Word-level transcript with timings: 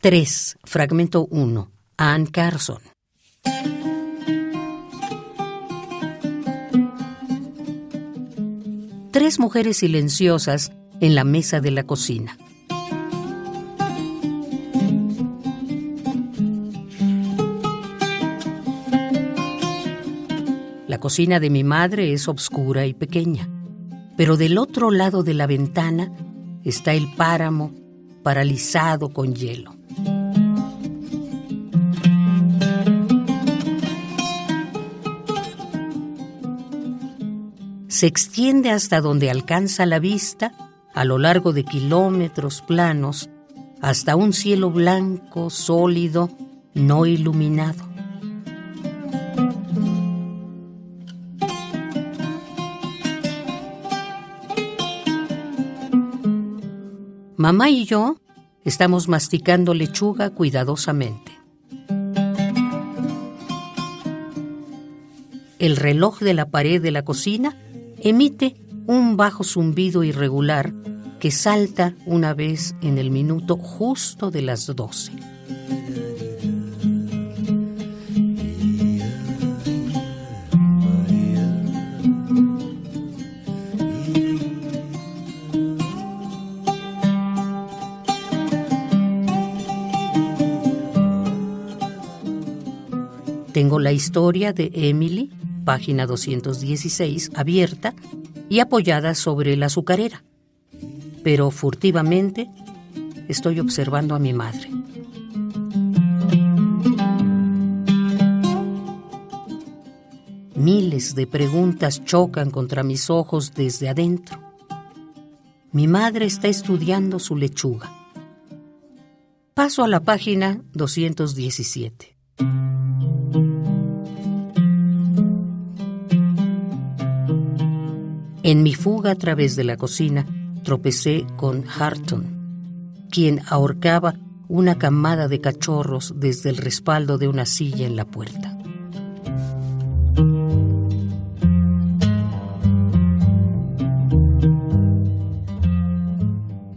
3. 0.00 0.58
Fragmento 0.62 1.26
1. 1.28 1.72
Ann 1.96 2.26
Carson. 2.26 2.78
Tres 9.10 9.40
mujeres 9.40 9.78
silenciosas 9.78 10.70
en 11.00 11.16
la 11.16 11.24
mesa 11.24 11.60
de 11.60 11.72
la 11.72 11.82
cocina. 11.82 12.38
La 20.86 20.98
cocina 21.00 21.40
de 21.40 21.50
mi 21.50 21.64
madre 21.64 22.12
es 22.12 22.28
obscura 22.28 22.86
y 22.86 22.94
pequeña, 22.94 23.48
pero 24.16 24.36
del 24.36 24.58
otro 24.58 24.92
lado 24.92 25.24
de 25.24 25.34
la 25.34 25.48
ventana 25.48 26.12
está 26.62 26.94
el 26.94 27.12
páramo 27.16 27.74
paralizado 28.22 29.12
con 29.12 29.34
hielo. 29.34 29.77
Se 37.88 38.06
extiende 38.06 38.70
hasta 38.70 39.00
donde 39.00 39.30
alcanza 39.30 39.86
la 39.86 39.98
vista, 39.98 40.52
a 40.94 41.06
lo 41.06 41.16
largo 41.16 41.54
de 41.54 41.64
kilómetros 41.64 42.60
planos, 42.60 43.30
hasta 43.80 44.14
un 44.14 44.34
cielo 44.34 44.70
blanco, 44.70 45.48
sólido, 45.48 46.28
no 46.74 47.06
iluminado. 47.06 47.88
Mamá 57.38 57.70
y 57.70 57.86
yo 57.86 58.20
estamos 58.64 59.08
masticando 59.08 59.72
lechuga 59.72 60.28
cuidadosamente. 60.30 61.32
El 65.58 65.76
reloj 65.76 66.18
de 66.18 66.34
la 66.34 66.50
pared 66.50 66.82
de 66.82 66.90
la 66.90 67.04
cocina 67.04 67.56
emite 68.02 68.56
un 68.86 69.16
bajo 69.16 69.44
zumbido 69.44 70.04
irregular 70.04 70.72
que 71.20 71.30
salta 71.30 71.94
una 72.06 72.34
vez 72.34 72.74
en 72.80 72.98
el 72.98 73.10
minuto 73.10 73.56
justo 73.56 74.30
de 74.30 74.42
las 74.42 74.66
doce. 74.74 75.12
Tengo 93.52 93.80
la 93.80 93.90
historia 93.90 94.52
de 94.52 94.70
Emily, 94.72 95.32
página 95.68 96.06
216, 96.06 97.32
abierta 97.34 97.92
y 98.48 98.60
apoyada 98.60 99.14
sobre 99.14 99.54
la 99.54 99.66
azucarera. 99.66 100.24
Pero 101.22 101.50
furtivamente 101.50 102.48
estoy 103.28 103.60
observando 103.60 104.14
a 104.14 104.18
mi 104.18 104.32
madre. 104.32 104.70
Miles 110.54 111.14
de 111.14 111.26
preguntas 111.26 112.02
chocan 112.02 112.50
contra 112.50 112.82
mis 112.82 113.10
ojos 113.10 113.52
desde 113.52 113.90
adentro. 113.90 114.40
Mi 115.70 115.86
madre 115.86 116.24
está 116.24 116.48
estudiando 116.48 117.18
su 117.18 117.36
lechuga. 117.36 117.92
Paso 119.52 119.84
a 119.84 119.88
la 119.88 120.00
página 120.00 120.62
217. 120.72 122.16
En 128.42 128.62
mi 128.62 128.74
fuga 128.74 129.10
a 129.10 129.14
través 129.16 129.56
de 129.56 129.64
la 129.64 129.76
cocina 129.76 130.24
tropecé 130.62 131.26
con 131.36 131.64
Harton, 131.68 133.06
quien 133.10 133.40
ahorcaba 133.48 134.14
una 134.48 134.78
camada 134.78 135.28
de 135.28 135.40
cachorros 135.40 136.14
desde 136.16 136.50
el 136.50 136.56
respaldo 136.56 137.18
de 137.18 137.28
una 137.28 137.46
silla 137.46 137.86
en 137.86 137.96
la 137.96 138.04
puerta. 138.04 138.56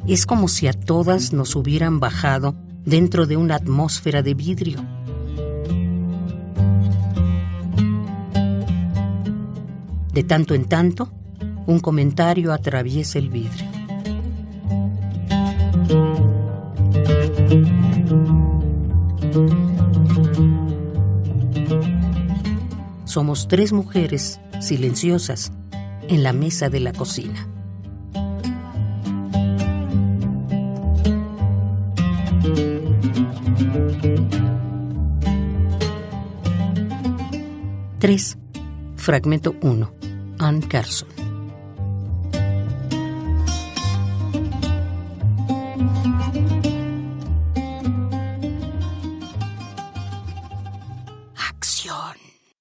Es 0.08 0.26
como 0.26 0.50
si 0.50 0.68
a 0.68 0.74
todas 0.74 1.32
nos 1.32 1.56
hubieran 1.56 2.02
bajado 2.02 2.56
dentro 2.84 3.28
de 3.28 3.38
una 3.38 3.56
atmósfera 3.56 4.22
de 4.22 4.34
vidrio. 4.34 4.84
De 10.14 10.24
tanto 10.24 10.54
en 10.54 10.66
tanto, 10.66 11.14
un 11.66 11.80
comentario 11.80 12.54
atraviesa 12.54 13.20
el 13.20 13.30
vidrio. 13.30 13.66
Somos 23.06 23.48
tres 23.48 23.74
mujeres 23.74 24.40
silenciosas 24.62 25.52
en 26.08 26.24
la 26.24 26.34
mesa 26.34 26.70
de 26.70 26.80
la 26.80 26.94
cocina. 26.94 27.48
Tres. 38.00 38.38
Fragmento 38.96 39.56
1. 39.62 39.94
Ann 40.40 40.62
Carson. 40.62 41.21